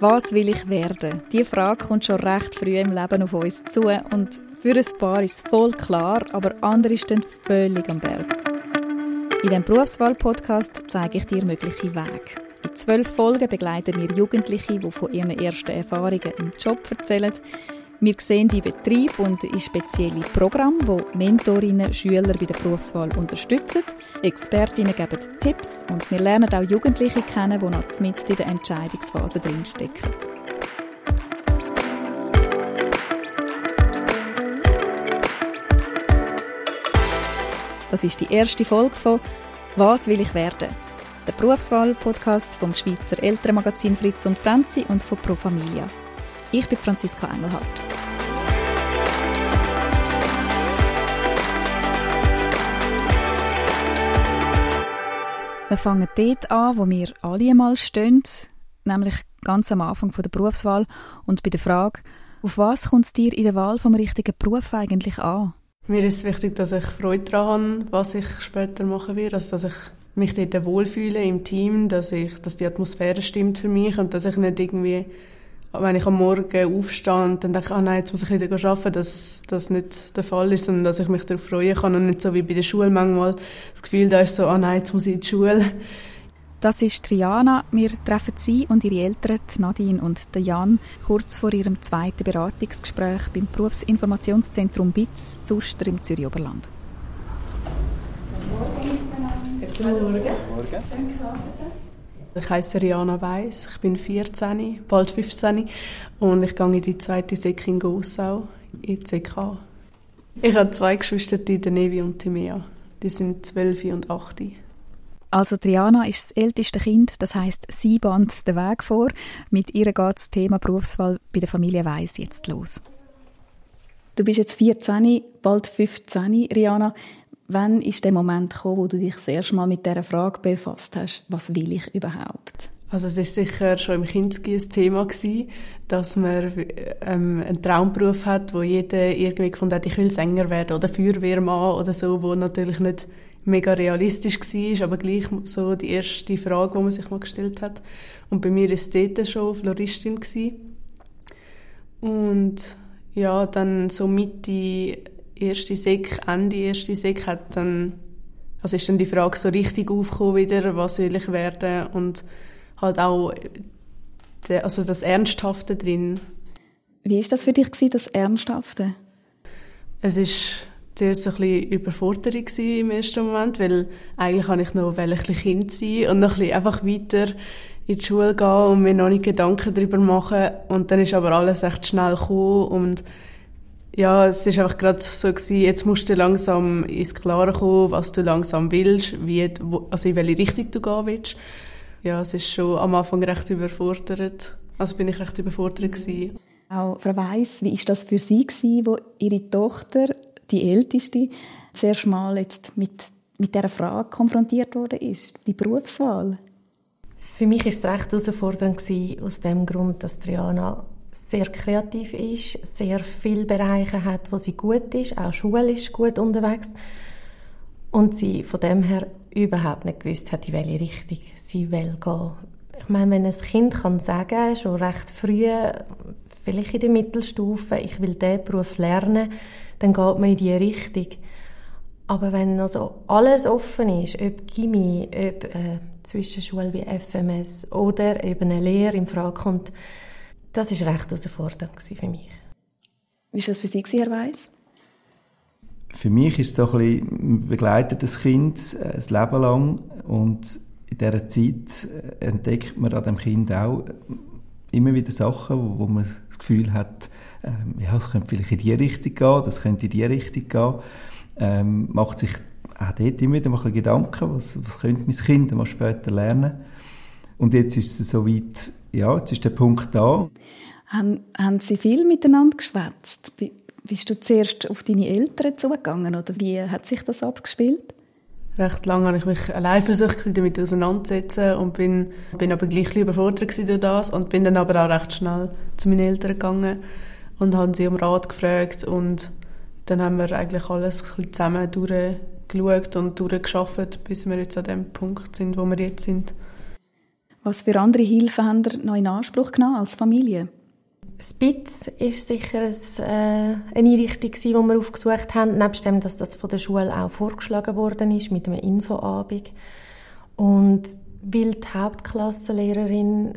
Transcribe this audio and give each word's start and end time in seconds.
Was 0.00 0.30
will 0.30 0.48
ich 0.48 0.68
werden? 0.68 1.22
Die 1.32 1.44
Frage 1.44 1.84
kommt 1.84 2.04
schon 2.04 2.20
recht 2.20 2.54
früh 2.54 2.78
im 2.78 2.92
Leben 2.92 3.20
auf 3.20 3.32
uns 3.32 3.64
zu 3.64 3.82
und 3.82 4.40
für 4.60 4.76
ein 4.76 4.98
paar 4.98 5.24
ist 5.24 5.44
es 5.44 5.50
voll 5.50 5.72
klar, 5.72 6.24
aber 6.30 6.54
andere 6.60 6.96
stehen 6.96 7.24
völlig 7.42 7.88
am 7.88 7.98
Berg. 7.98 8.26
In 9.42 9.50
diesem 9.50 9.64
Berufswahl-Podcast 9.64 10.84
zeige 10.86 11.18
ich 11.18 11.26
dir 11.26 11.44
mögliche 11.44 11.92
Wege. 11.96 12.20
In 12.62 12.76
zwölf 12.76 13.08
Folgen 13.08 13.48
begleiten 13.48 14.00
wir 14.00 14.16
Jugendliche, 14.16 14.78
die 14.78 14.90
von 14.92 15.12
ihren 15.12 15.36
ersten 15.36 15.72
Erfahrungen 15.72 16.32
im 16.38 16.52
Job 16.56 16.78
erzählen, 16.88 17.32
wir 18.00 18.14
sehen 18.20 18.46
die 18.46 18.60
Betrieb 18.60 19.18
und 19.18 19.42
in 19.42 19.58
spezielle 19.58 20.20
Programme, 20.20 20.78
wo 20.86 21.00
Mentorinnen 21.14 21.92
Schüler 21.92 22.32
bei 22.34 22.46
der 22.46 22.54
Berufswahl 22.54 23.08
unterstützen. 23.16 23.82
Expertinnen 24.22 24.94
geben 24.94 25.18
Tipps 25.40 25.84
und 25.90 26.08
wir 26.08 26.20
lernen 26.20 26.52
auch 26.54 26.62
Jugendliche 26.62 27.22
kennen, 27.22 27.58
die 27.58 27.66
noch 27.66 28.00
mitten 28.00 28.30
in 28.30 28.36
der 28.36 28.46
Entscheidungsphase 28.46 29.40
drinstecken. 29.40 30.12
Das 37.90 38.04
ist 38.04 38.20
die 38.20 38.32
erste 38.32 38.64
Folge 38.64 38.94
von 38.94 39.18
«Was 39.74 40.06
will 40.06 40.20
ich 40.20 40.34
werden?» 40.34 40.68
der 41.26 41.32
Berufswahl-Podcast 41.32 42.54
vom 42.54 42.74
Schweizer 42.74 43.22
Elternmagazin 43.22 43.96
Fritz 43.96 44.24
und 44.24 44.38
Franzi 44.38 44.86
und 44.88 45.02
von 45.02 45.18
Pro 45.18 45.34
Familia. 45.34 45.88
Ich 46.52 46.66
bin 46.66 46.78
Franziska 46.78 47.26
Engelhardt. 47.26 47.87
Wir 55.68 55.76
fangen 55.76 56.08
dort 56.16 56.50
an, 56.50 56.78
wo 56.78 56.88
wir 56.88 57.12
alle 57.20 57.50
einmal 57.50 57.76
stehen, 57.76 58.22
nämlich 58.86 59.16
ganz 59.44 59.70
am 59.70 59.82
Anfang 59.82 60.10
der 60.12 60.30
Berufswahl 60.30 60.86
und 61.26 61.42
bei 61.42 61.50
der 61.50 61.60
Frage, 61.60 62.00
auf 62.40 62.56
was 62.56 62.88
kommt 62.88 63.04
es 63.04 63.12
dir 63.12 63.36
in 63.36 63.44
der 63.44 63.54
Wahl 63.54 63.78
vom 63.78 63.94
richtigen 63.94 64.32
Beruf 64.38 64.72
eigentlich 64.72 65.18
an? 65.18 65.52
Mir 65.86 66.04
ist 66.06 66.24
wichtig, 66.24 66.54
dass 66.54 66.72
ich 66.72 66.86
Freude 66.86 67.30
daran 67.30 67.80
habe, 67.80 67.92
was 67.92 68.14
ich 68.14 68.26
später 68.40 68.84
machen 68.84 69.14
werde, 69.14 69.34
also 69.34 69.50
dass 69.50 69.64
ich 69.64 69.74
mich 70.14 70.32
dort 70.32 70.64
wohlfühle 70.64 71.22
im 71.22 71.44
Team, 71.44 71.90
dass 71.90 72.12
ich, 72.12 72.40
dass 72.40 72.56
die 72.56 72.66
Atmosphäre 72.66 73.20
stimmt 73.20 73.58
für 73.58 73.68
mich 73.68 73.98
und 73.98 74.14
dass 74.14 74.24
ich 74.24 74.38
nicht 74.38 74.58
irgendwie 74.58 75.04
wenn 75.72 75.96
ich 75.96 76.06
am 76.06 76.14
Morgen 76.14 76.78
aufstehe 76.78 77.14
und 77.14 77.44
dann 77.44 77.52
denke, 77.52 77.74
ah 77.74 77.82
nein, 77.82 77.98
jetzt 77.98 78.12
muss 78.12 78.22
ich 78.22 78.30
wieder 78.30 78.68
arbeiten, 78.68 78.92
dass 78.92 79.42
das 79.46 79.70
nicht 79.70 80.16
der 80.16 80.24
Fall 80.24 80.52
ist, 80.52 80.64
sondern 80.64 80.84
dass 80.84 80.98
ich 80.98 81.08
mich 81.08 81.24
darauf 81.26 81.44
freuen 81.44 81.76
kann 81.76 81.94
und 81.94 82.06
nicht 82.06 82.22
so 82.22 82.32
wie 82.34 82.42
bei 82.42 82.54
der 82.54 82.62
Schule 82.62 82.90
manchmal 82.90 83.34
das 83.72 83.82
Gefühl, 83.82 84.08
da 84.08 84.20
ist 84.20 84.36
so, 84.36 84.46
ah 84.46 84.58
nein, 84.58 84.78
jetzt 84.78 84.94
muss 84.94 85.06
ich 85.06 85.14
in 85.14 85.20
die 85.20 85.26
Schule. 85.26 85.72
Das 86.60 86.82
ist 86.82 87.04
Triana. 87.04 87.64
Wir 87.70 87.90
treffen 88.04 88.34
sie 88.36 88.66
und 88.68 88.82
ihre 88.82 89.04
Eltern, 89.04 89.38
Nadine 89.58 90.00
und 90.00 90.18
Jan, 90.34 90.80
kurz 91.06 91.38
vor 91.38 91.52
ihrem 91.52 91.80
zweiten 91.82 92.24
Beratungsgespräch 92.24 93.28
beim 93.32 93.46
Berufsinformationszentrum 93.52 94.90
BITS 94.90 95.38
Zuster 95.44 95.86
im 95.86 96.02
Zürich 96.02 96.26
Oberland. 96.26 96.68
Guten 99.60 99.82
Morgen. 99.82 100.14
Guten 100.14 100.22
Morgen. 100.50 101.87
Ich 102.34 102.48
heiße 102.48 102.80
Riana 102.80 103.20
Weiss, 103.20 103.68
ich 103.72 103.78
bin 103.80 103.96
14, 103.96 104.80
bald 104.86 105.10
15 105.10 105.68
und 106.20 106.42
ich 106.42 106.54
gehe 106.54 106.66
in 106.66 106.82
die 106.82 106.98
zweite 106.98 107.36
Sek 107.36 107.66
in 107.66 107.80
Gossau, 107.80 108.46
in 108.82 109.02
CK. 109.02 109.56
Ich 110.40 110.54
habe 110.54 110.70
zwei 110.70 110.96
Geschwister, 110.96 111.38
die 111.38 111.58
Nevi 111.58 112.00
und 112.00 112.18
Timea. 112.18 112.64
Die 113.02 113.08
sind 113.08 113.44
12 113.44 113.84
und 113.84 114.10
8. 114.10 114.42
Also 115.30 115.56
Triana 115.56 116.06
ist 116.06 116.30
das 116.30 116.42
älteste 116.42 116.78
Kind, 116.78 117.20
das 117.20 117.34
heißt, 117.34 117.66
sie 117.70 117.98
bahnt 117.98 118.46
den 118.46 118.56
Weg 118.56 118.82
vor. 118.82 119.10
Mit 119.50 119.74
ihr 119.74 119.86
geht 119.86 120.16
das 120.16 120.30
Thema 120.30 120.58
Berufswahl 120.58 121.18
bei 121.32 121.40
der 121.40 121.48
Familie 121.48 121.84
Weiss 121.84 122.16
jetzt 122.16 122.46
los. 122.46 122.80
Du 124.16 124.24
bist 124.24 124.38
jetzt 124.38 124.58
14, 124.58 125.22
bald 125.42 125.66
15, 125.66 126.48
Riana. 126.52 126.94
Wann 127.50 127.80
ist 127.80 128.04
der 128.04 128.12
Moment 128.12 128.52
gekommen, 128.52 128.76
wo 128.76 128.86
du 128.86 128.98
dich 128.98 129.14
das 129.14 129.26
erste 129.26 129.54
Mal 129.54 129.66
mit 129.66 129.86
dieser 129.86 130.02
Frage 130.02 130.40
befasst 130.40 130.94
hast, 130.96 131.24
was 131.28 131.54
will 131.54 131.72
ich 131.72 131.94
überhaupt? 131.94 132.68
Also 132.90 133.06
es 133.06 133.16
ist 133.16 133.34
sicher 133.34 133.78
schon 133.78 133.96
im 133.96 134.04
Kinski 134.04 134.54
ein 134.54 134.68
Thema 134.68 135.06
gewesen, 135.06 135.48
dass 135.88 136.16
man 136.16 136.52
ähm, 137.00 137.42
einen 137.46 137.62
Traumberuf 137.62 138.26
hat, 138.26 138.52
wo 138.52 138.62
jeder 138.62 139.14
irgendwie 139.16 139.50
gefunden 139.50 139.74
hat, 139.74 139.86
ich 139.86 139.96
will 139.96 140.10
Sänger 140.10 140.50
werden 140.50 140.76
oder 140.76 140.88
Feuerwehrmann 140.88 141.76
oder 141.76 141.94
so, 141.94 142.22
wo 142.22 142.34
natürlich 142.34 142.80
nicht 142.80 143.08
mega 143.46 143.72
realistisch 143.72 144.38
war, 144.40 144.84
aber 144.84 144.98
gleich 144.98 145.24
so 145.44 145.74
die 145.74 145.90
erste 145.90 146.36
Frage, 146.36 146.76
die 146.76 146.82
man 146.82 146.90
sich 146.90 147.10
mal 147.10 147.20
gestellt 147.20 147.62
hat. 147.62 147.80
Und 148.28 148.42
bei 148.42 148.50
mir 148.50 148.68
war 148.68 148.74
es 148.74 148.90
dort 148.90 149.26
schon 149.26 149.54
Floristin. 149.54 150.16
Gewesen. 150.16 150.76
Und 152.00 152.76
ja, 153.14 153.46
dann 153.46 153.88
so 153.88 154.06
Mitte 154.06 154.98
erste 155.40 155.76
Sek, 155.76 156.20
Ende 156.26 156.56
erste 156.56 156.94
Sek 156.94 157.26
hat 157.26 157.56
dann, 157.56 157.94
also 158.62 158.76
ist 158.76 158.88
dann 158.88 158.98
die 158.98 159.06
Frage 159.06 159.36
so 159.38 159.48
richtig 159.48 159.90
aufgekommen 159.90 160.36
wieder, 160.36 160.76
was 160.76 160.98
will 160.98 161.14
ich 161.16 161.30
werden 161.30 161.88
und 161.88 162.24
halt 162.80 162.98
auch 162.98 163.32
der, 164.48 164.64
also 164.64 164.84
das 164.84 165.02
Ernsthafte 165.02 165.76
drin. 165.76 166.20
Wie 167.02 167.18
ist 167.18 167.32
das 167.32 167.44
für 167.44 167.52
dich 167.52 167.70
gewesen, 167.70 167.90
das 167.90 168.06
Ernsthafte? 168.08 168.94
Es 170.00 170.16
ist 170.16 170.68
zuerst 170.94 171.26
ein 171.26 171.34
bisschen 171.34 171.62
Überforderung 171.70 172.46
im 172.58 172.90
ersten 172.90 173.26
Moment, 173.26 173.58
weil 173.58 173.88
eigentlich 174.16 174.46
kann 174.46 174.60
ich 174.60 174.74
noch 174.74 174.96
ein 174.96 175.10
bisschen 175.10 175.34
Kind 175.34 175.72
sein 175.72 176.08
und 176.10 176.18
noch 176.18 176.34
ein 176.34 176.38
bisschen 176.38 176.56
einfach 176.56 176.84
weiter 176.84 177.28
in 177.86 177.96
die 177.96 178.04
Schule 178.04 178.34
gehen 178.34 178.46
und 178.46 178.82
mir 178.82 178.94
noch 178.94 179.08
nicht 179.08 179.24
Gedanken 179.24 179.72
darüber 179.72 179.98
machen 179.98 180.50
und 180.68 180.90
dann 180.90 181.00
ist 181.00 181.14
aber 181.14 181.32
alles 181.32 181.62
recht 181.62 181.86
schnell 181.86 182.14
gekommen 182.14 182.68
und 182.68 183.04
ja, 183.98 184.28
es 184.28 184.46
ist 184.46 184.60
einfach 184.60 184.78
gerade 184.78 185.02
so 185.02 185.26
gewesen, 185.26 185.56
jetzt 185.56 185.84
musst 185.84 186.08
du 186.08 186.14
langsam 186.14 186.84
ins 186.84 187.16
Klare 187.16 187.52
kommen, 187.52 187.90
was 187.90 188.12
du 188.12 188.22
langsam 188.22 188.70
willst, 188.70 189.26
wie, 189.26 189.52
also 189.90 190.08
in 190.08 190.14
welche 190.14 190.38
Richtung 190.38 190.70
du 190.70 190.80
gehen 190.80 191.06
willst. 191.06 191.36
Ja, 192.04 192.20
es 192.20 192.32
ist 192.32 192.48
schon 192.48 192.78
am 192.78 192.94
Anfang 192.94 193.24
recht 193.24 193.50
überfordert. 193.50 194.56
Also 194.78 194.94
bin 194.94 195.08
ich 195.08 195.18
recht 195.18 195.36
überfordert 195.40 195.90
gewesen. 195.90 196.36
Auch 196.68 197.00
Frau 197.00 197.16
Weiss, 197.16 197.60
wie 197.60 197.74
ist 197.74 197.88
das 197.88 198.04
für 198.04 198.18
Sie 198.18 198.46
gewesen, 198.46 198.86
wo 198.86 198.98
Ihre 199.18 199.50
Tochter, 199.50 200.14
die 200.52 200.70
Älteste, 200.70 201.28
zuerst 201.72 202.06
mal 202.06 202.38
jetzt 202.38 202.76
mit, 202.76 203.02
mit 203.36 203.52
dieser 203.52 203.68
Frage 203.68 204.10
konfrontiert 204.10 204.76
worden 204.76 205.00
ist, 205.00 205.34
die 205.48 205.54
Berufswahl? 205.54 206.38
Für 207.16 207.48
mich 207.48 207.64
war 207.64 207.72
es 207.72 207.84
recht 207.84 208.12
herausfordernd 208.12 208.78
gewesen, 208.78 209.20
aus 209.24 209.40
dem 209.40 209.66
Grund, 209.66 210.04
dass 210.04 210.20
Triana 210.20 210.84
sehr 211.12 211.46
kreativ 211.46 212.12
ist, 212.14 212.76
sehr 212.76 213.00
viele 213.00 213.44
Bereiche 213.44 214.04
hat, 214.04 214.32
wo 214.32 214.38
sie 214.38 214.56
gut 214.56 214.94
ist, 214.94 215.18
auch 215.18 215.32
schulisch 215.32 215.92
gut 215.92 216.18
unterwegs 216.18 216.72
und 217.90 218.16
sie 218.16 218.44
von 218.44 218.60
dem 218.60 218.82
her 218.82 219.06
überhaupt 219.30 219.84
nicht 219.84 220.00
gewusst 220.00 220.32
hat, 220.32 220.48
in 220.48 220.54
welche 220.54 220.80
Richtung 220.80 221.18
sie 221.36 221.70
will 221.70 221.96
gehen. 222.02 222.30
Ich 222.78 222.88
meine, 222.88 223.10
wenn 223.10 223.26
ein 223.26 223.32
Kind 223.32 223.74
kann 223.74 224.00
sagen, 224.00 224.56
schon 224.56 224.76
recht 224.76 225.10
früh, 225.10 225.46
vielleicht 226.44 226.74
in 226.74 226.80
der 226.80 226.90
Mittelstufe, 226.90 227.76
ich 227.76 228.00
will 228.00 228.14
diesen 228.14 228.44
Beruf 228.44 228.78
lernen, 228.78 229.32
dann 229.80 229.92
geht 229.92 230.18
man 230.18 230.24
in 230.24 230.36
diese 230.36 230.60
Richtung. 230.60 231.06
Aber 232.06 232.32
wenn 232.32 232.58
also 232.58 233.02
alles 233.06 233.46
offen 233.46 234.02
ist, 234.02 234.20
ob 234.20 234.46
Gimmi, 234.46 235.08
ob 235.12 235.44
äh, 235.44 235.78
Zwischenschule 236.02 236.72
wie 236.72 236.84
FMS 236.84 237.70
oder 237.70 238.24
eben 238.24 238.50
eine 238.50 238.60
Lehre 238.60 238.96
in 238.96 239.06
Frage 239.06 239.34
kommt, 239.34 239.72
das 240.52 240.80
war 240.80 240.92
recht 240.92 241.06
herausfordernd 241.06 241.82
für 241.82 242.08
mich. 242.08 242.28
Wie 243.32 243.40
war 243.40 243.46
das 243.46 243.58
für 243.58 243.66
Sie, 243.66 243.82
Herr 243.98 244.10
Weiss? 244.10 244.50
Für 245.94 246.10
mich 246.10 246.38
ist 246.38 246.50
es 246.50 246.56
so 246.56 246.70
ein 246.72 246.78
bisschen, 246.78 247.48
begleitet 247.48 248.02
das 248.02 248.20
Kind 248.20 248.76
äh, 248.80 248.96
ein 248.96 249.02
Leben 249.08 249.42
lang 249.42 249.78
und 250.06 250.60
in 250.86 250.98
dieser 250.98 251.28
Zeit 251.28 251.88
äh, 252.20 252.24
entdeckt 252.26 252.78
man 252.78 252.92
an 252.92 253.04
dem 253.04 253.16
Kind 253.16 253.52
auch 253.52 253.84
immer 254.70 254.94
wieder 254.94 255.12
Sachen, 255.12 255.58
wo, 255.58 255.78
wo 255.78 255.86
man 255.86 256.04
das 256.28 256.38
Gefühl 256.38 256.72
hat, 256.72 257.10
ähm, 257.42 257.74
ja, 257.80 257.96
es 257.96 258.10
könnte 258.10 258.28
vielleicht 258.28 258.52
in 258.52 258.58
die 258.58 258.72
Richtung 258.72 259.14
gehen, 259.14 259.42
das 259.44 259.62
könnte 259.62 259.86
in 259.86 259.90
die 259.90 260.04
Richtung 260.04 260.48
gehen. 260.48 260.74
Ähm, 261.36 261.88
macht 261.92 262.18
sich 262.18 262.30
auch 262.78 262.92
dort 262.92 263.22
immer 263.22 263.34
wieder 263.34 263.50
mal 263.50 263.64
ein 263.64 263.72
Gedanken, 263.72 264.34
was, 264.34 264.62
was 264.64 264.80
könnte 264.80 265.02
mein 265.06 265.16
Kind 265.16 265.52
mal 265.52 265.66
später 265.66 266.10
lernen. 266.10 266.56
Und 267.38 267.54
jetzt 267.54 267.76
ist 267.76 268.00
es 268.00 268.10
so 268.10 268.26
weit, 268.26 268.72
ja, 268.92 269.16
jetzt 269.16 269.32
ist 269.32 269.44
der 269.44 269.50
Punkt 269.50 269.94
da. 269.94 270.28
Haben, 270.88 271.20
haben 271.36 271.60
Sie 271.60 271.76
viel 271.76 272.04
miteinander 272.04 272.56
geschwätzt? 272.56 273.32
Bist 273.84 274.10
du 274.10 274.18
zuerst 274.18 274.68
auf 274.68 274.82
deine 274.82 275.08
Eltern 275.08 275.56
zugegangen 275.56 276.14
oder 276.14 276.34
wie 276.38 276.60
hat 276.60 276.86
sich 276.86 277.02
das 277.02 277.22
abgespielt? 277.22 277.94
Recht 278.58 278.86
lange 278.86 279.06
habe 279.06 279.16
ich 279.16 279.24
mich 279.24 279.54
allein 279.54 279.82
versucht, 279.82 280.36
damit 280.36 280.58
auseinanderzusetzen 280.58 281.54
und 281.54 281.74
bin, 281.74 282.08
bin 282.36 282.50
aber 282.52 282.66
gleich 282.66 282.96
überfordert 282.96 283.56
durch 283.56 283.80
das 283.80 284.10
und 284.10 284.30
bin 284.30 284.42
dann 284.42 284.56
aber 284.56 284.84
auch 284.84 284.90
recht 284.90 285.12
schnell 285.12 285.50
zu 285.76 285.88
meinen 285.88 286.00
Eltern 286.00 286.32
gegangen 286.32 286.78
und 287.38 287.54
haben 287.54 287.72
sie 287.72 287.86
um 287.86 287.94
Rat 287.94 288.28
gefragt 288.28 288.82
und 288.82 289.30
dann 289.86 290.02
haben 290.02 290.18
wir 290.18 290.32
eigentlich 290.32 290.68
alles 290.68 291.04
zusammen 291.32 291.70
durchgeschaut 291.70 292.96
und 292.96 293.20
durchgeschafft, 293.20 294.02
bis 294.04 294.28
wir 294.28 294.36
jetzt 294.36 294.58
an 294.58 294.64
dem 294.64 294.84
Punkt 294.86 295.36
sind, 295.36 295.56
wo 295.56 295.64
wir 295.64 295.78
jetzt 295.78 296.04
sind. 296.04 296.34
Was 297.42 297.62
für 297.62 297.78
andere 297.78 298.02
Hilfen 298.02 298.44
haben 298.44 298.62
ihr 298.64 298.78
noch 298.84 298.96
in 298.96 299.06
Anspruch 299.06 299.52
genommen 299.52 299.76
als 299.76 299.94
Familie? 299.94 300.48
Spitz 301.20 301.88
ist 301.98 302.28
sicher 302.28 302.62
äh, 302.62 302.72
eine 303.02 303.60
Einrichtung, 303.74 304.30
die 304.30 304.54
wir 304.54 304.78
aufgesucht 304.78 305.34
haben, 305.34 305.58
nebst 305.58 305.84
dem, 305.84 306.00
dass 306.00 306.16
das 306.16 306.36
von 306.36 306.48
der 306.50 306.58
Schule 306.58 306.94
auch 306.96 307.10
vorgeschlagen 307.10 307.74
worden 307.74 308.12
ist 308.12 308.30
mit 308.30 308.46
einem 308.46 308.60
Infoabend. 308.60 309.50
Und 310.36 310.82
weil 311.22 311.54
die 311.54 311.66
Hauptklassenlehrerin 311.74 313.32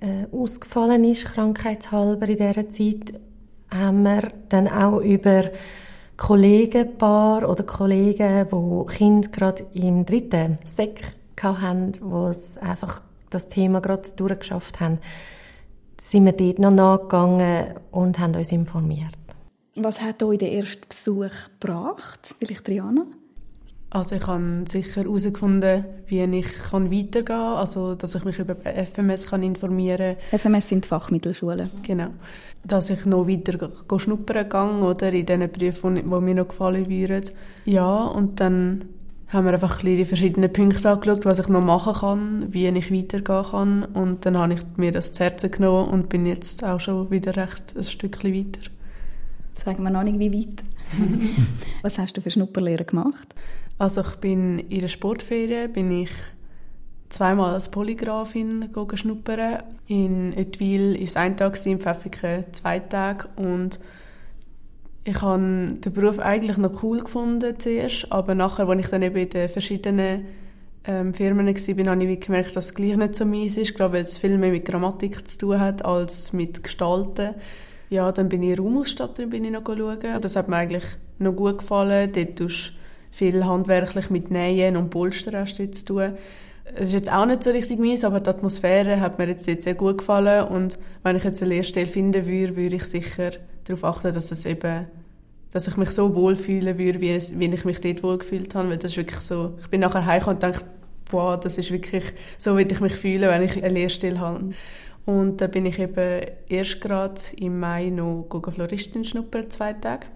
äh, 0.00 0.26
ausgefallen 0.30 1.04
ist, 1.04 1.24
krankheitshalber 1.24 2.28
in 2.28 2.36
dieser 2.36 2.68
Zeit, 2.68 3.14
haben 3.70 4.02
wir 4.02 4.30
dann 4.50 4.68
auch 4.68 5.00
über 5.00 5.44
Kollegenpaar 6.18 7.48
oder 7.48 7.62
Kollegen, 7.64 8.46
die 8.52 8.94
Kinder 8.94 9.28
gerade 9.30 9.64
im 9.72 10.04
dritten 10.04 10.58
Sek 10.64 11.16
hatten, 11.40 11.92
wo 12.00 12.28
es 12.28 12.58
einfach 12.58 13.00
das 13.34 13.48
Thema 13.48 13.80
gerade 13.80 14.08
durchgeschafft 14.16 14.80
haben, 14.80 14.98
sind 16.00 16.24
wir 16.24 16.32
dort 16.32 16.58
noch 16.58 16.70
nachgegangen 16.72 17.74
und 17.90 18.18
haben 18.18 18.34
uns 18.34 18.52
informiert. 18.52 19.14
Was 19.76 20.02
hat 20.02 20.22
euch 20.22 20.38
der 20.38 20.52
erste 20.52 20.86
Besuch 20.86 21.30
gebracht? 21.60 22.34
Vielleicht 22.38 22.64
Triana? 22.64 23.06
Also 23.88 24.16
ich 24.16 24.26
habe 24.26 24.64
sicher 24.66 25.02
herausgefunden, 25.02 25.84
wie 26.06 26.22
ich 26.22 26.48
kann 26.70 26.90
weitergehen 26.90 27.24
kann, 27.26 27.56
also 27.56 27.94
dass 27.94 28.14
ich 28.14 28.24
mich 28.24 28.38
über 28.38 28.56
FMS 28.56 29.26
kann 29.26 29.42
informieren 29.42 30.16
kann. 30.30 30.38
FMS 30.38 30.68
sind 30.70 30.86
Fachmittelschulen. 30.86 31.70
Genau. 31.82 32.08
Dass 32.64 32.88
ich 32.88 33.04
noch 33.04 33.28
weiter 33.28 33.70
schnuppern 33.98 34.48
kann 34.48 34.82
oder 34.82 35.12
in 35.12 35.26
diesen 35.26 35.52
Berufen, 35.52 35.96
die 35.96 36.02
mir 36.02 36.34
noch 36.34 36.48
gefallen 36.48 36.88
würden. 36.88 37.24
Ja, 37.66 38.06
und 38.06 38.40
dann 38.40 38.86
haben 39.32 39.46
wir 39.46 39.54
einfach 39.54 39.80
die 39.80 40.04
verschiedenen 40.04 40.52
Punkte 40.52 40.90
angeschaut, 40.90 41.24
was 41.24 41.38
ich 41.38 41.48
noch 41.48 41.62
machen 41.62 41.94
kann, 41.94 42.52
wie 42.52 42.68
ich 42.68 42.92
weitergehen 42.92 43.44
kann. 43.50 43.84
Und 43.84 44.26
dann 44.26 44.36
habe 44.36 44.54
ich 44.54 44.60
mir 44.76 44.92
das 44.92 45.12
zu 45.12 45.24
Herzen 45.24 45.50
genommen 45.50 45.88
und 45.88 46.08
bin 46.10 46.26
jetzt 46.26 46.62
auch 46.62 46.80
schon 46.80 47.10
wieder 47.10 47.34
recht 47.36 47.74
ein 47.74 47.82
Stückchen 47.82 48.34
weiter. 48.34 48.70
Sagen 49.54 49.84
wir 49.84 49.90
noch 49.90 50.02
nicht, 50.02 50.18
wie 50.18 50.32
weit. 50.32 50.62
was 51.82 51.98
hast 51.98 52.16
du 52.16 52.20
für 52.20 52.30
Schnupperlehre 52.30 52.84
gemacht? 52.84 53.34
Also 53.78 54.02
ich 54.02 54.16
bin 54.16 54.58
in 54.58 54.80
der 54.80 54.88
Sportferien 54.88 55.72
bin 55.72 55.90
ich 55.90 56.10
zweimal 57.08 57.54
als 57.54 57.70
Polygrafin 57.70 58.68
schnuppern. 58.94 59.62
In 59.86 60.34
Oetwil 60.36 60.94
war 60.94 61.02
es 61.02 61.16
ein 61.16 61.36
Tag, 61.38 61.64
in 61.64 61.80
Pfäffiken 61.80 62.44
zwei 62.52 62.80
Tage 62.80 63.28
und 63.36 63.80
ich 65.04 65.20
habe 65.20 65.78
den 65.84 65.92
Beruf 65.92 66.18
eigentlich 66.18 66.58
noch 66.58 66.82
cool 66.82 67.00
gefunden 67.00 67.58
zuerst, 67.58 68.10
aber 68.12 68.34
nachher, 68.34 68.68
als 68.68 68.80
ich 68.80 68.88
dann 68.88 69.02
eben 69.02 69.16
in 69.16 69.28
den 69.28 69.48
verschiedenen 69.48 70.26
ähm, 70.84 71.12
Firmen 71.12 71.46
war, 71.46 71.86
habe 71.92 72.04
ich 72.04 72.20
gemerkt, 72.20 72.56
dass 72.56 72.66
es 72.66 72.74
gleich 72.74 72.96
nicht 72.96 73.16
so 73.16 73.24
meins 73.24 73.56
ist. 73.56 73.74
Glaube, 73.74 73.94
weil 73.94 74.02
es 74.02 74.18
viel 74.18 74.38
mehr 74.38 74.50
mit 74.50 74.64
Grammatik 74.64 75.28
zu 75.28 75.38
tun 75.38 75.60
hat, 75.60 75.84
als 75.84 76.32
mit 76.32 76.62
Gestalten. 76.62 77.34
Ja, 77.90 78.10
dann 78.12 78.28
bin 78.28 78.42
ich 78.42 78.58
Raumausstatterin 78.58 79.30
bin 79.30 79.44
ich 79.44 79.50
noch 79.50 79.66
schauen. 79.66 80.20
Das 80.20 80.36
hat 80.36 80.48
mir 80.48 80.56
eigentlich 80.56 80.84
noch 81.18 81.34
gut 81.34 81.58
gefallen. 81.58 82.10
Dort 82.12 82.36
tust 82.36 82.72
viel 83.10 83.44
handwerklich 83.44 84.08
mit 84.08 84.30
Nähen 84.30 84.76
und 84.76 84.90
Polster 84.90 85.38
hast 85.38 85.58
du 85.58 85.70
zu 85.70 85.84
tun. 85.84 86.12
Es 86.74 86.84
ist 86.84 86.94
jetzt 86.94 87.12
auch 87.12 87.26
nicht 87.26 87.42
so 87.42 87.50
richtig 87.50 87.78
meins, 87.78 88.04
aber 88.04 88.20
die 88.20 88.30
Atmosphäre 88.30 89.00
hat 89.00 89.18
mir 89.18 89.28
jetzt 89.28 89.44
sehr 89.44 89.74
gut 89.74 89.98
gefallen 89.98 90.48
und 90.48 90.78
wenn 91.02 91.16
ich 91.16 91.24
jetzt 91.24 91.42
eine 91.42 91.54
Lehrstelle 91.54 91.86
finden 91.86 92.24
würde, 92.24 92.56
würde 92.56 92.76
ich 92.76 92.84
sicher 92.84 93.32
darauf 93.64 93.84
achten, 93.84 94.12
dass 94.12 94.30
es 94.30 94.46
eben 94.46 94.86
dass 95.52 95.68
ich 95.68 95.76
mich 95.76 95.90
so 95.90 96.14
wohlfühlen 96.14 96.78
würde, 96.78 97.00
wie, 97.02 97.10
es, 97.10 97.38
wie 97.38 97.44
ich 97.44 97.64
mich 97.66 97.80
dort 97.80 98.02
wohlgefühlt 98.02 98.54
habe, 98.54 98.70
weil 98.70 98.78
das 98.78 98.92
ist 98.92 98.96
wirklich 98.96 99.20
so, 99.20 99.52
ich 99.60 99.68
bin 99.68 99.80
nachher 99.80 100.06
heimgekommen 100.06 100.36
und 100.36 100.42
dachte, 100.42 100.64
boah, 101.10 101.38
das 101.38 101.58
ist 101.58 101.70
wirklich, 101.70 102.04
so 102.38 102.56
wie 102.56 102.62
ich 102.62 102.80
mich 102.80 102.94
fühle, 102.94 103.28
wenn 103.28 103.42
ich 103.42 103.62
eine 103.62 103.68
Lehrstelle 103.68 104.18
habe. 104.18 104.52
Und 105.04 105.40
da 105.40 105.46
bin 105.48 105.66
ich 105.66 105.78
eben 105.78 106.26
erst 106.48 106.80
gerade 106.80 107.20
im 107.36 107.60
Mai 107.60 107.90
noch 107.90 108.26
Floristin 108.48 109.04
schnuppern, 109.04 109.50
zwei 109.50 109.74
Tage. 109.74 110.06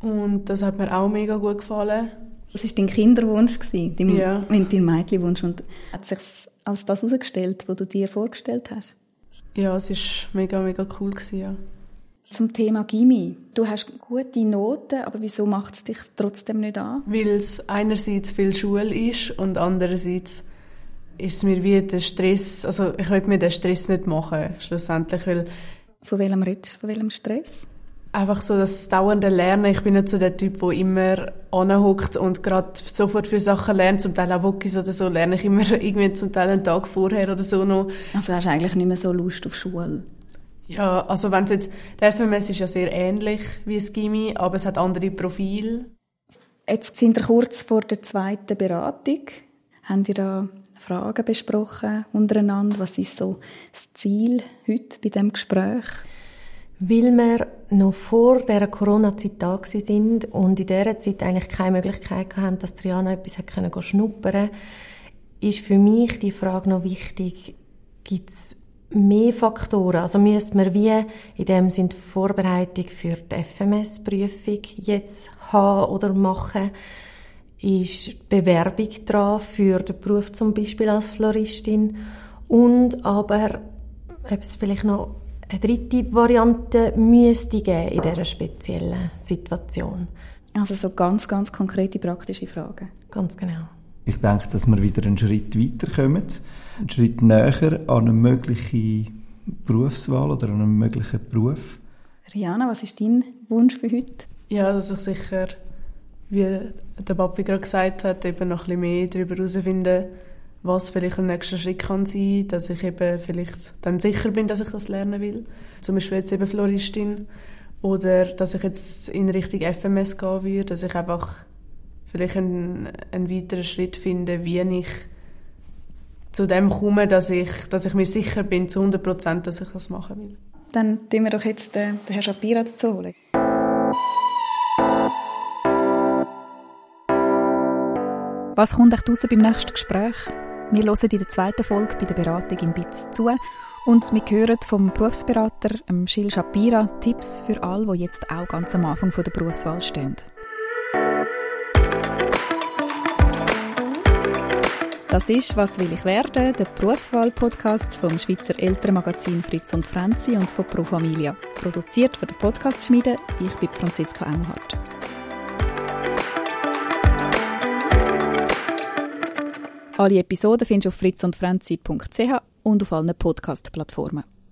Und 0.00 0.50
das 0.50 0.62
hat 0.62 0.76
mir 0.76 0.94
auch 0.94 1.08
mega 1.08 1.36
gut 1.36 1.58
gefallen. 1.58 2.10
Das 2.52 2.64
war 2.64 2.70
dein 2.76 2.88
Kinderwunsch, 2.88 3.58
dein, 3.72 4.16
ja. 4.16 4.40
dein 4.40 4.84
Mädchenwunsch. 4.84 5.42
Und 5.44 5.62
hat 5.92 6.04
sich 6.04 6.18
als 6.64 6.84
das 6.84 7.02
herausgestellt, 7.02 7.64
was 7.66 7.76
du 7.76 7.86
dir 7.86 8.08
vorgestellt 8.08 8.70
hast? 8.70 8.94
Ja, 9.54 9.76
es 9.76 9.90
war 9.90 10.30
mega, 10.40 10.60
mega 10.60 10.86
cool. 11.00 11.10
Gewesen, 11.10 11.38
ja. 11.38 11.54
Zum 12.32 12.54
Thema 12.54 12.84
Gimmi. 12.84 13.36
Du 13.52 13.68
hast 13.68 13.98
gute 13.98 14.42
Noten, 14.42 15.02
aber 15.04 15.20
wieso 15.20 15.44
macht 15.44 15.74
es 15.74 15.84
dich 15.84 15.98
trotzdem 16.16 16.60
nicht 16.60 16.78
an? 16.78 17.02
Weil 17.04 17.28
es 17.28 17.68
einerseits 17.68 18.30
viel 18.30 18.56
Schule 18.56 18.94
ist 18.94 19.38
und 19.38 19.58
andererseits 19.58 20.42
ist 21.18 21.36
es 21.36 21.42
mir 21.42 21.62
wie 21.62 21.82
der 21.82 22.00
Stress, 22.00 22.64
also 22.64 22.94
ich 22.96 23.10
will 23.10 23.20
mir 23.26 23.38
den 23.38 23.50
Stress 23.50 23.90
nicht 23.90 24.06
machen, 24.06 24.54
schlussendlich, 24.58 25.26
weil... 25.26 25.44
Von 26.02 26.18
welchem 26.20 26.42
redest 26.42 26.78
Von 26.78 26.88
welchem 26.88 27.10
Stress? 27.10 27.52
Einfach 28.12 28.40
so 28.40 28.56
das 28.56 28.88
dauernde 28.88 29.28
Lernen. 29.28 29.66
Ich 29.66 29.82
bin 29.82 29.92
nicht 29.92 30.08
so 30.08 30.16
der 30.16 30.34
Typ, 30.34 30.58
der 30.58 30.70
immer 30.70 31.32
anhockt 31.50 32.16
und 32.16 32.42
gerade 32.42 32.72
sofort 32.74 33.26
für 33.26 33.40
Sachen 33.40 33.76
lernt. 33.76 34.00
Zum 34.00 34.14
Teil 34.14 34.32
auch 34.32 34.42
Wokis 34.42 34.76
oder 34.76 34.92
so 34.92 35.08
lerne 35.08 35.34
ich 35.34 35.44
immer 35.44 35.70
irgendwie 35.70 36.12
zum 36.14 36.32
Teil 36.32 36.48
einen 36.48 36.64
Tag 36.64 36.88
vorher 36.88 37.30
oder 37.30 37.44
so 37.44 37.64
noch. 37.66 37.88
Also 38.14 38.32
hast 38.32 38.46
du 38.46 38.50
eigentlich 38.50 38.74
nicht 38.74 38.86
mehr 38.86 38.96
so 38.96 39.12
Lust 39.12 39.46
auf 39.46 39.54
Schule? 39.54 40.02
Ja, 40.66 41.06
also 41.06 41.30
wenn 41.30 41.46
jetzt, 41.46 41.70
der 42.00 42.12
FMS 42.12 42.50
ist 42.50 42.60
ja 42.60 42.66
sehr 42.66 42.92
ähnlich 42.92 43.40
wie 43.64 43.74
das 43.74 43.92
Gimmi, 43.92 44.34
aber 44.36 44.56
es 44.56 44.66
hat 44.66 44.78
andere 44.78 45.10
Profile. 45.10 45.86
Jetzt 46.68 46.96
sind 46.96 47.16
wir 47.16 47.24
kurz 47.24 47.62
vor 47.62 47.82
der 47.82 48.00
zweiten 48.02 48.56
Beratung. 48.56 49.26
Haben 49.82 50.04
ihr 50.06 50.14
da 50.14 50.48
Fragen 50.74 51.24
besprochen 51.24 52.06
untereinander? 52.12 52.78
Was 52.78 52.98
ist 52.98 53.16
so 53.16 53.40
das 53.72 53.88
Ziel 53.94 54.42
heute 54.66 54.98
bei 55.02 55.08
dem 55.08 55.32
Gespräch? 55.32 55.84
Weil 56.78 57.12
wir 57.12 57.46
noch 57.70 57.94
vor 57.94 58.40
der 58.40 58.66
Corona-Zeit 58.66 59.34
da 59.38 59.60
sind 59.62 60.24
und 60.26 60.58
in 60.58 60.66
dieser 60.66 60.98
Zeit 60.98 61.22
eigentlich 61.22 61.48
keine 61.48 61.72
Möglichkeit 61.72 62.36
hatten, 62.36 62.58
dass 62.58 62.74
Triana 62.74 63.12
etwas 63.12 63.38
hat 63.38 63.84
schnuppern 63.84 64.50
ist 65.42 65.58
für 65.58 65.78
mich 65.78 66.20
die 66.20 66.30
Frage 66.30 66.70
noch 66.70 66.84
wichtig, 66.84 67.56
gibt 68.04 68.30
es 68.30 68.56
mehr 68.94 69.32
Faktoren. 69.32 70.02
Also 70.02 70.18
müssen 70.18 70.58
wir 70.58 70.74
wie 70.74 71.04
in 71.36 71.44
dem 71.44 71.70
sind 71.70 71.94
Vorbereitung 71.94 72.86
für 72.88 73.16
die 73.16 73.42
FMS-Prüfung 73.42 74.60
jetzt 74.76 75.30
haben 75.52 75.92
oder 75.92 76.12
machen. 76.12 76.70
Ist 77.60 78.28
Bewerbung 78.28 78.88
dran 79.06 79.40
für 79.40 79.80
den 79.80 80.00
Beruf 80.00 80.32
zum 80.32 80.52
Beispiel 80.52 80.88
als 80.88 81.06
Floristin 81.06 81.96
und 82.48 83.04
aber 83.04 83.60
ob 84.30 84.42
es 84.42 84.56
vielleicht 84.56 84.84
noch 84.84 85.16
eine 85.48 85.60
dritte 85.60 86.12
Variante 86.12 86.92
müsste 86.96 87.60
geben 87.60 87.88
in 87.88 88.02
dieser 88.02 88.24
speziellen 88.24 89.10
Situation. 89.18 90.08
Also 90.54 90.74
so 90.74 90.90
ganz, 90.90 91.28
ganz 91.28 91.52
konkrete 91.52 91.98
praktische 91.98 92.46
Fragen. 92.46 92.90
Ganz 93.10 93.36
genau. 93.36 93.68
Ich 94.04 94.16
denke, 94.18 94.48
dass 94.48 94.66
wir 94.66 94.82
wieder 94.82 95.06
einen 95.06 95.18
Schritt 95.18 95.58
weiterkommen 95.58 96.24
einen 96.78 96.88
Schritt 96.88 97.22
näher 97.22 97.80
an 97.86 98.04
eine 98.04 98.12
mögliche 98.12 99.06
Berufswahl 99.66 100.30
oder 100.30 100.48
an 100.48 100.62
einen 100.62 100.78
möglichen 100.78 101.20
Beruf. 101.30 101.78
Rihanna, 102.34 102.68
was 102.68 102.82
ist 102.82 103.00
dein 103.00 103.24
Wunsch 103.48 103.76
für 103.76 103.90
heute? 103.90 104.24
Ja, 104.48 104.72
dass 104.72 104.90
ich 104.90 104.98
sicher, 104.98 105.48
wie 106.30 106.60
der 106.98 107.14
Papi 107.14 107.42
gerade 107.42 107.60
gesagt 107.60 108.04
hat, 108.04 108.24
eben 108.24 108.48
noch 108.48 108.62
ein 108.62 108.66
bisschen 108.66 108.80
mehr 108.80 109.06
darüber 109.06 109.36
herausfinden, 109.36 110.04
was 110.62 110.90
vielleicht 110.90 111.18
ein 111.18 111.26
nächster 111.26 111.56
Schritt 111.56 111.80
kann 111.80 112.06
sein, 112.06 112.46
dass 112.48 112.70
ich 112.70 112.82
eben 112.84 113.18
vielleicht 113.18 113.74
dann 113.82 113.98
sicher 113.98 114.30
bin, 114.30 114.46
dass 114.46 114.60
ich 114.60 114.70
das 114.70 114.88
lernen 114.88 115.20
will. 115.20 115.44
Zum 115.80 115.96
Beispiel 115.96 116.18
jetzt 116.18 116.32
eben 116.32 116.46
Floristin. 116.46 117.26
Oder 117.82 118.26
dass 118.26 118.54
ich 118.54 118.62
jetzt 118.62 119.08
in 119.08 119.28
Richtung 119.28 119.60
FMS 119.60 120.16
gehen 120.16 120.44
würde, 120.44 120.66
dass 120.66 120.84
ich 120.84 120.94
einfach 120.94 121.44
vielleicht 122.12 122.36
einen, 122.36 122.88
einen 123.10 123.30
weiteren 123.30 123.64
Schritt 123.64 123.96
finde, 123.96 124.44
wie 124.44 124.60
ich 124.60 124.86
zu 126.30 126.46
dem 126.46 126.70
komme, 126.70 127.08
dass 127.08 127.30
ich, 127.30 127.50
dass 127.70 127.86
ich 127.86 127.94
mir 127.94 128.06
sicher 128.06 128.42
bin, 128.42 128.68
zu 128.68 128.80
100 128.80 129.02
Prozent, 129.02 129.46
dass 129.46 129.60
ich 129.60 129.68
das 129.70 129.90
machen 129.90 130.18
will. 130.18 130.36
Dann 130.72 131.08
tun 131.10 131.24
wir 131.24 131.30
doch 131.30 131.44
jetzt 131.44 131.74
den, 131.74 131.98
den 132.08 132.12
Herrn 132.12 132.22
Shapira 132.22 132.62
dazu 132.62 132.94
holen. 132.94 133.14
Was 138.54 138.76
kommt 138.76 138.92
euch 138.92 139.08
raus 139.08 139.26
beim 139.28 139.38
nächsten 139.38 139.72
Gespräch? 139.72 140.14
Wir 140.70 140.84
hören 140.84 141.08
in 141.10 141.18
der 141.18 141.28
zweiten 141.28 141.64
Folge 141.64 141.96
bei 141.98 142.06
der 142.06 142.14
Beratung 142.14 142.58
im 142.58 142.72
BITS 142.72 143.10
zu 143.12 143.30
und 143.84 144.12
wir 144.12 144.22
hören 144.28 144.58
vom 144.66 144.92
Berufsberater 144.92 145.76
Gilles 146.04 146.34
Shapira 146.34 146.86
Tipps 147.00 147.40
für 147.40 147.62
alle, 147.62 147.86
die 147.92 148.04
jetzt 148.04 148.30
auch 148.30 148.46
ganz 148.46 148.74
am 148.74 148.84
Anfang 148.84 149.10
der 149.10 149.30
Berufswahl 149.30 149.82
stehen. 149.82 150.16
Das 155.12 155.28
ist 155.28 155.54
«Was 155.58 155.78
will 155.78 155.92
ich 155.92 156.06
werden?» 156.06 156.54
der 156.54 156.64
Berufswahl-Podcast 156.64 157.96
vom 157.96 158.18
Schweizer 158.18 158.58
Elternmagazin 158.58 159.42
Fritz 159.42 159.74
und 159.74 159.86
Franzi 159.86 160.30
und 160.30 160.50
von 160.50 160.66
Pro 160.66 160.84
Familia. 160.84 161.36
Produziert 161.54 162.16
von 162.16 162.28
der 162.28 162.36
Podcast-Schmiede. 162.36 163.16
Ich 163.38 163.52
bin 163.56 163.68
Franziska 163.74 164.24
Engelhardt. 164.24 164.78
Alle 169.98 170.18
Episoden 170.18 170.66
findest 170.66 170.86
du 170.86 170.88
auf 170.88 170.94
fritzundfrenzi.ch 170.94 172.40
und 172.62 172.82
auf 172.82 172.92
allen 172.94 173.14
Podcast-Plattformen. 173.14 174.24